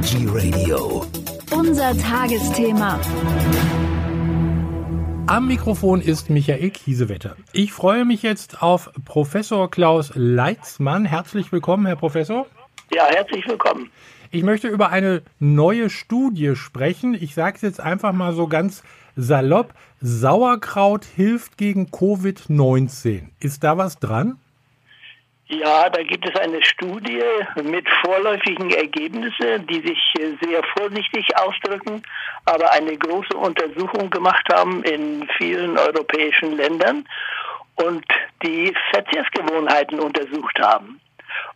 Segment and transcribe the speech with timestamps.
[0.00, 1.04] Energy Radio.
[1.50, 2.98] Unser Tagesthema.
[5.26, 7.36] Am Mikrofon ist Michael Kiesewetter.
[7.52, 11.04] Ich freue mich jetzt auf Professor Klaus Leitzmann.
[11.04, 12.46] Herzlich willkommen, Herr Professor.
[12.90, 13.90] Ja, herzlich willkommen.
[14.30, 17.12] Ich möchte über eine neue Studie sprechen.
[17.12, 18.82] Ich sage es jetzt einfach mal so ganz
[19.16, 19.74] salopp.
[20.00, 23.24] Sauerkraut hilft gegen Covid-19.
[23.38, 24.38] Ist da was dran?
[25.52, 27.24] Ja, da gibt es eine Studie
[27.64, 29.98] mit vorläufigen Ergebnissen, die sich
[30.40, 32.02] sehr vorsichtig ausdrücken,
[32.44, 37.04] aber eine große Untersuchung gemacht haben in vielen europäischen Ländern
[37.74, 38.04] und
[38.44, 41.00] die Verzehrsgewohnheiten untersucht haben.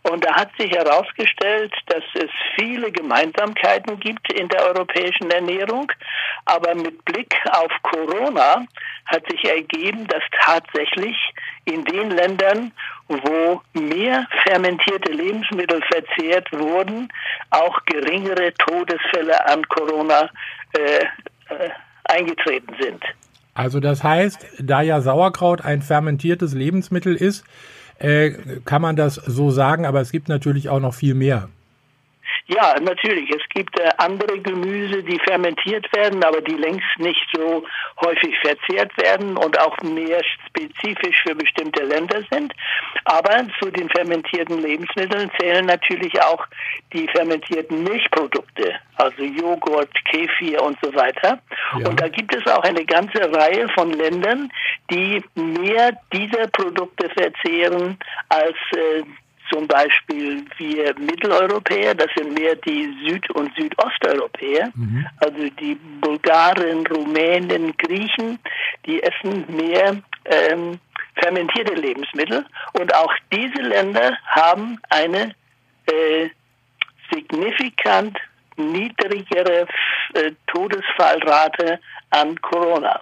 [0.03, 5.89] Und da hat sich herausgestellt, dass es viele Gemeinsamkeiten gibt in der europäischen Ernährung.
[6.45, 8.65] Aber mit Blick auf Corona
[9.05, 11.15] hat sich ergeben, dass tatsächlich
[11.65, 12.71] in den Ländern,
[13.07, 17.09] wo mehr fermentierte Lebensmittel verzehrt wurden,
[17.49, 20.29] auch geringere Todesfälle an Corona
[20.73, 20.99] äh,
[21.49, 21.69] äh,
[22.05, 23.03] eingetreten sind.
[23.53, 27.45] Also das heißt, da ja Sauerkraut ein fermentiertes Lebensmittel ist,
[27.99, 28.31] äh,
[28.65, 31.49] kann man das so sagen, aber es gibt natürlich auch noch viel mehr.
[32.47, 33.29] Ja, natürlich.
[33.31, 37.63] Es gibt äh, andere Gemüse, die fermentiert werden, aber die längst nicht so
[38.05, 42.53] häufig verzehrt werden und auch mehr spezifisch für bestimmte Länder sind.
[43.05, 46.45] Aber zu den fermentierten Lebensmitteln zählen natürlich auch
[46.93, 51.39] die fermentierten Milchprodukte, also Joghurt, Kefir und so weiter.
[51.79, 51.89] Ja.
[51.89, 54.51] Und da gibt es auch eine ganze Reihe von Ländern,
[54.91, 57.97] die mehr dieser Produkte verzehren
[58.29, 59.03] als äh,
[59.49, 65.05] zum Beispiel wir Mitteleuropäer, das sind mehr die Süd- und Südosteuropäer, mhm.
[65.17, 68.39] also die Bulgaren, Rumänen, Griechen,
[68.85, 70.79] die essen mehr ähm,
[71.15, 75.33] fermentierte Lebensmittel und auch diese Länder haben eine
[75.87, 76.29] äh,
[77.11, 78.17] signifikant
[78.57, 79.67] niedrigere
[80.13, 81.79] äh, Todesfallrate
[82.09, 83.01] an Corona.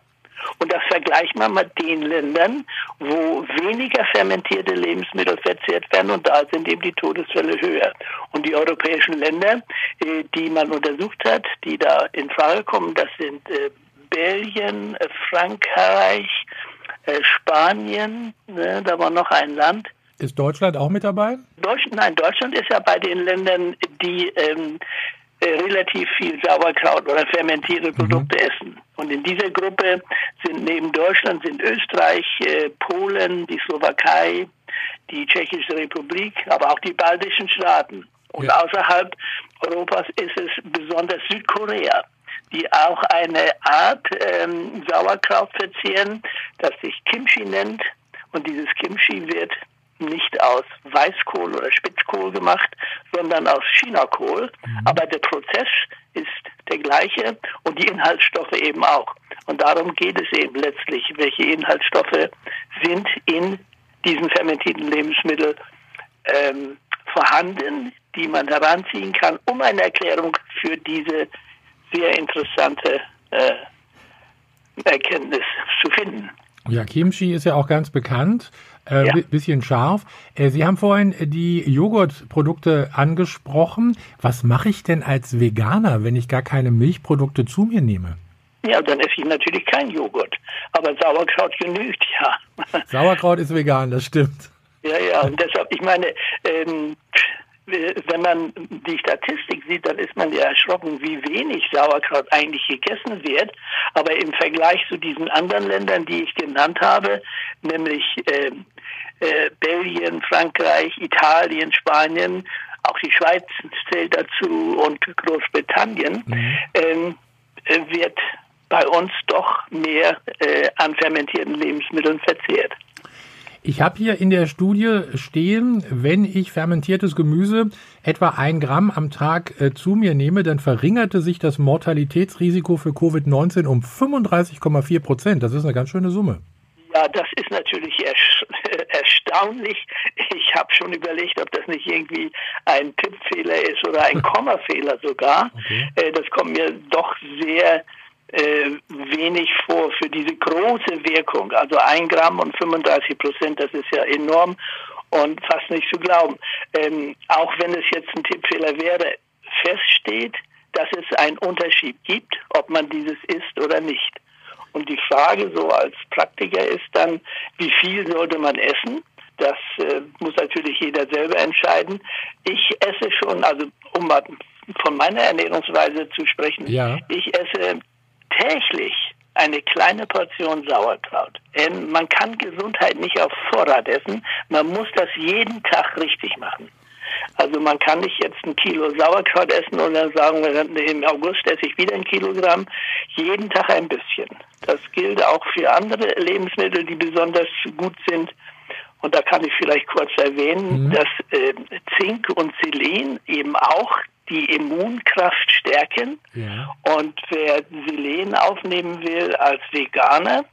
[0.59, 2.65] Und das vergleicht man mit den Ländern,
[2.99, 7.91] wo weniger fermentierte Lebensmittel verzehrt werden und da sind eben die Todesfälle höher.
[8.31, 9.61] Und die europäischen Länder,
[9.99, 13.69] äh, die man untersucht hat, die da in Frage kommen, das sind äh,
[14.09, 16.29] Belgien, äh, Frankreich,
[17.21, 19.89] Spanien, ne, da war noch ein Land.
[20.19, 21.37] Ist Deutschland auch mit dabei?
[21.61, 24.79] Deutsch, nein, Deutschland ist ja bei den Ländern, die ähm,
[25.45, 27.95] relativ viel Sauerkraut oder fermentierte mhm.
[27.95, 28.49] Produkte mhm.
[28.49, 28.81] essen.
[28.95, 30.01] Und in dieser Gruppe
[30.45, 34.47] sind neben Deutschland sind Österreich, äh, Polen, die Slowakei,
[35.09, 38.07] die Tschechische Republik, aber auch die baltischen Staaten.
[38.33, 38.63] Und ja.
[38.63, 39.15] außerhalb
[39.67, 42.03] Europas ist es besonders Südkorea,
[42.51, 46.21] die auch eine Art ähm, Sauerkraut verzehren,
[46.59, 47.81] das sich Kimchi nennt.
[48.31, 49.51] Und dieses Kimchi wird
[50.05, 52.69] nicht aus Weißkohl oder Spitzkohl gemacht,
[53.13, 54.51] sondern aus Chinakohl.
[54.65, 54.79] Mhm.
[54.85, 55.67] Aber der Prozess
[56.13, 56.27] ist
[56.69, 59.15] der gleiche und die Inhaltsstoffe eben auch.
[59.47, 62.29] Und darum geht es eben letztlich, welche Inhaltsstoffe
[62.83, 63.59] sind in
[64.05, 65.55] diesen fermentierten Lebensmitteln
[66.25, 66.77] ähm,
[67.13, 71.27] vorhanden, die man heranziehen kann, um eine Erklärung für diese
[71.93, 73.53] sehr interessante äh,
[74.85, 75.43] Erkenntnis
[75.81, 76.29] zu finden.
[76.69, 78.51] Ja, Kimchi ist ja auch ganz bekannt,
[78.89, 79.13] äh, ja.
[79.29, 80.05] bisschen scharf.
[80.35, 83.97] Äh, Sie haben vorhin die Joghurtprodukte angesprochen.
[84.21, 88.17] Was mache ich denn als Veganer, wenn ich gar keine Milchprodukte zu mir nehme?
[88.65, 90.33] Ja, dann esse ich natürlich kein Joghurt.
[90.71, 92.81] Aber Sauerkraut genügt, ja.
[92.87, 94.49] Sauerkraut ist vegan, das stimmt.
[94.83, 96.07] Ja, ja, und deshalb, ich meine,
[96.43, 96.95] ähm,
[97.65, 103.23] wenn man die Statistik sieht, dann ist man ja erschrocken, wie wenig Sauerkraut eigentlich gegessen
[103.23, 103.51] wird.
[103.93, 107.21] Aber im Vergleich zu diesen anderen Ländern, die ich genannt habe,
[107.61, 108.51] nämlich äh,
[109.19, 112.45] äh, Belgien, Frankreich, Italien, Spanien,
[112.83, 113.45] auch die Schweiz
[113.89, 116.57] zählt dazu und Großbritannien, mhm.
[116.73, 117.17] ähm,
[117.65, 118.17] äh, wird
[118.67, 122.73] bei uns doch mehr äh, an fermentierten Lebensmitteln verzehrt.
[123.65, 127.69] Ich habe hier in der Studie stehen, wenn ich fermentiertes Gemüse
[128.03, 132.89] etwa ein Gramm am Tag äh, zu mir nehme, dann verringerte sich das Mortalitätsrisiko für
[132.89, 135.43] Covid-19 um 35,4 Prozent.
[135.43, 136.41] Das ist eine ganz schöne Summe.
[136.93, 137.95] Ja, das ist natürlich
[138.89, 139.85] erstaunlich.
[140.35, 142.29] Ich habe schon überlegt, ob das nicht irgendwie
[142.65, 145.49] ein Tippfehler ist oder ein Kommafehler sogar.
[145.55, 145.87] Okay.
[145.95, 147.85] Äh, das kommt mir doch sehr
[148.33, 151.51] äh, wenig vor für diese große Wirkung.
[151.51, 154.55] Also ein Gramm und 35 Prozent, das ist ja enorm
[155.11, 156.37] und fast nicht zu glauben.
[156.73, 159.15] Ähm, auch wenn es jetzt ein Tippfehler wäre,
[159.63, 160.35] feststeht,
[160.71, 164.19] dass es einen Unterschied gibt, ob man dieses isst oder nicht.
[164.71, 167.21] Und die Frage so als Praktiker ist dann,
[167.59, 169.03] wie viel sollte man essen?
[169.37, 172.01] Das äh, muss natürlich jeder selber entscheiden.
[172.45, 174.23] Ich esse schon, also um mal
[174.83, 176.65] von meiner Ernährungsweise zu sprechen.
[176.67, 176.97] Ja.
[177.09, 177.79] Ich esse
[178.39, 178.93] täglich
[179.35, 181.39] eine kleine Portion Sauerkraut.
[181.57, 184.23] Denn man kann Gesundheit nicht auf Vorrat essen.
[184.49, 186.69] Man muss das jeden Tag richtig machen.
[187.35, 191.65] Also man kann nicht jetzt ein Kilo Sauerkraut essen und dann sagen im August esse
[191.65, 192.65] ich wieder ein Kilogramm.
[193.15, 194.29] Jeden Tag ein bisschen.
[194.61, 197.47] Das gilt auch für andere Lebensmittel, die besonders
[197.77, 198.31] gut sind.
[199.01, 200.91] Und da kann ich vielleicht kurz erwähnen, mhm.
[200.91, 201.53] dass äh,
[201.99, 203.91] Zink und Selen eben auch
[204.29, 206.19] die Immunkraft stärken.
[206.33, 206.69] Ja.
[206.97, 210.45] Und wer Selen aufnehmen will als Veganer,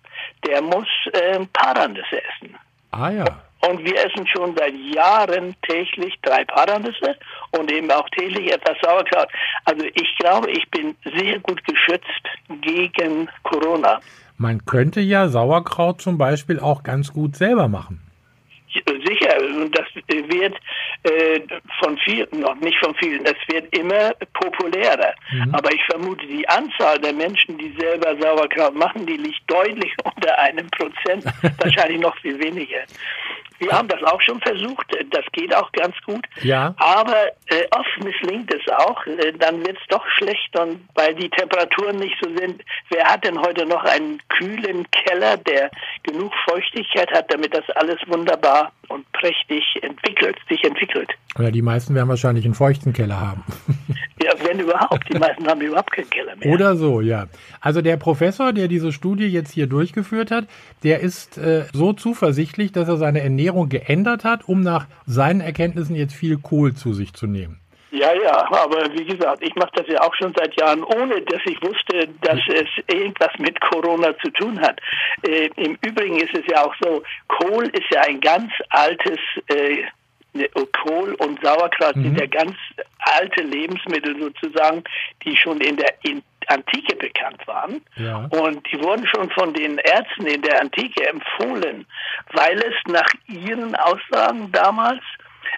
[0.47, 2.57] der muss äh, Paranüsse essen.
[2.91, 3.25] Ah ja.
[3.69, 7.17] Und wir essen schon seit Jahren täglich drei Paranüsse
[7.51, 9.29] und eben auch täglich etwas Sauerkraut.
[9.67, 12.23] Also ich glaube, ich bin sehr gut geschützt
[12.63, 14.01] gegen Corona.
[14.39, 18.01] Man könnte ja Sauerkraut zum Beispiel auch ganz gut selber machen.
[18.73, 19.37] Sicher,
[19.73, 20.55] das wird
[21.03, 21.41] äh,
[21.83, 25.15] von vielen, noch nicht von vielen, das wird immer populärer.
[25.33, 25.55] Mhm.
[25.55, 30.39] Aber ich vermute, die Anzahl der Menschen, die selber Sauerkraut machen, die liegt deutlich unter
[30.39, 31.25] einem Prozent,
[31.59, 32.81] wahrscheinlich noch viel weniger.
[33.61, 36.25] Wir haben das auch schon versucht, das geht auch ganz gut.
[36.43, 36.75] Ja.
[36.79, 41.29] Aber äh, oft misslingt es auch, äh, dann wird es doch schlecht und weil die
[41.29, 42.63] Temperaturen nicht so sind.
[42.89, 45.71] Wer hat denn heute noch einen kühlen Keller, der
[46.03, 51.11] genug Feuchtigkeit hat, damit das alles wunderbar und prächtig entwickelt, sich entwickelt?
[51.39, 53.45] Oder die meisten werden wahrscheinlich einen feuchten Keller haben.
[54.51, 55.05] Wenn überhaupt.
[55.13, 56.53] Die meisten haben überhaupt keinen Keller mehr.
[56.53, 57.27] Oder so, ja.
[57.61, 60.47] Also der Professor, der diese Studie jetzt hier durchgeführt hat,
[60.83, 65.95] der ist äh, so zuversichtlich, dass er seine Ernährung geändert hat, um nach seinen Erkenntnissen
[65.95, 67.61] jetzt viel Kohl zu sich zu nehmen.
[67.93, 71.41] Ja, ja, aber wie gesagt, ich mache das ja auch schon seit Jahren, ohne dass
[71.45, 74.81] ich wusste, dass es irgendwas mit Corona zu tun hat.
[75.23, 79.19] Äh, Im Übrigen ist es ja auch so, Kohl ist ja ein ganz altes
[79.49, 79.85] äh,
[80.83, 82.03] Kohl und Sauerkraut mhm.
[82.05, 82.55] sind ja ganz
[82.99, 84.83] alte Lebensmittel sozusagen,
[85.25, 85.95] die schon in der
[86.47, 87.81] Antike bekannt waren.
[87.97, 88.29] Ja.
[88.31, 91.87] Und die wurden schon von den Ärzten in der Antike empfohlen,
[92.33, 95.03] weil es nach ihren Aussagen damals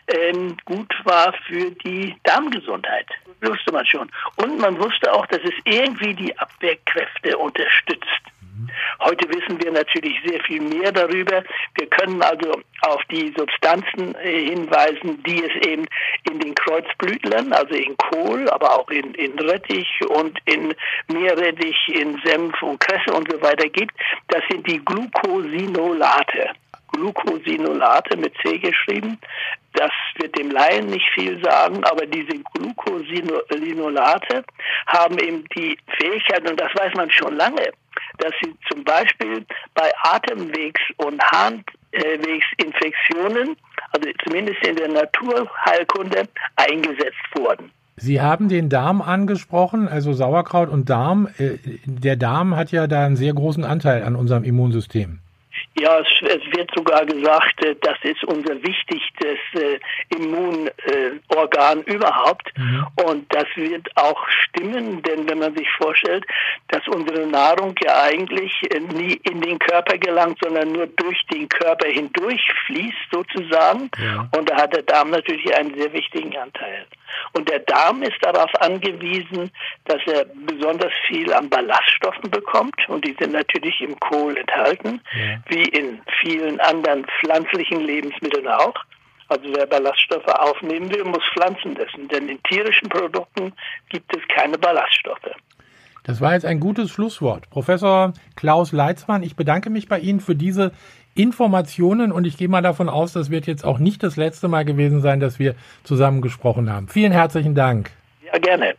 [0.09, 3.07] ähm, gut war für die Darmgesundheit.
[3.41, 4.11] Wusste man schon.
[4.37, 8.22] Und man wusste auch, dass es irgendwie die Abwehrkräfte unterstützt.
[9.05, 11.43] Heute wissen wir natürlich sehr viel mehr darüber.
[11.75, 15.87] Wir können also auf die Substanzen äh, hinweisen, die es eben
[16.31, 20.73] in den Kreuzblütlern, also in Kohl, aber auch in, in Rettich und in
[21.09, 23.93] Meerrettich, in Senf und Kresse und so weiter gibt.
[24.29, 26.51] Das sind die Glucosinolate.
[26.93, 29.19] Glucosinolate mit C geschrieben.
[29.75, 34.45] Das wird dem Laien nicht viel sagen, aber diese Glucosinolate
[34.87, 37.73] haben eben die Fähigkeit, und das weiß man schon lange,
[38.19, 43.57] dass sie zum Beispiel bei Atemwegs- und Harnwegsinfektionen,
[43.93, 47.71] also zumindest in der Naturheilkunde, eingesetzt wurden.
[47.97, 51.29] Sie haben den Darm angesprochen, also Sauerkraut und Darm.
[51.39, 55.19] Äh, der Darm hat ja da einen sehr großen Anteil an unserem Immunsystem.
[55.79, 56.07] Ja, es,
[56.57, 59.39] wird sogar gesagt, äh, das ist unser wichtigstes
[61.71, 62.53] äh, überhaupt.
[62.57, 62.87] Mhm.
[63.05, 66.25] Und das wird auch stimmen, denn wenn man sich vorstellt,
[66.69, 71.49] dass unsere Nahrung ja eigentlich äh, nie in den Körper gelangt, sondern nur durch den
[71.49, 73.91] Körper hindurch fließt sozusagen.
[73.99, 74.29] Ja.
[74.37, 76.87] Und da hat der Darm natürlich einen sehr wichtigen Anteil.
[77.33, 79.51] Und der Darm ist darauf angewiesen,
[79.85, 82.89] dass er besonders viel an Ballaststoffen bekommt.
[82.89, 85.39] Und die sind natürlich im Kohl enthalten, ja.
[85.49, 88.75] wie in vielen anderen pflanzlichen Lebensmitteln auch.
[89.29, 92.09] Also wer Ballaststoffe aufnehmen will, muss Pflanzen essen.
[92.09, 93.53] Denn in tierischen Produkten
[93.89, 95.31] gibt es keine Ballaststoffe.
[96.05, 97.49] Das war jetzt ein gutes Schlusswort.
[97.51, 100.73] Professor Klaus Leitzmann, ich bedanke mich bei Ihnen für diese
[101.15, 104.65] Informationen und ich gehe mal davon aus, das wird jetzt auch nicht das letzte Mal
[104.65, 106.89] gewesen sein, dass wir zusammen gesprochen haben.
[106.89, 107.91] Vielen herzlichen Dank.
[108.25, 108.75] Ja, gerne.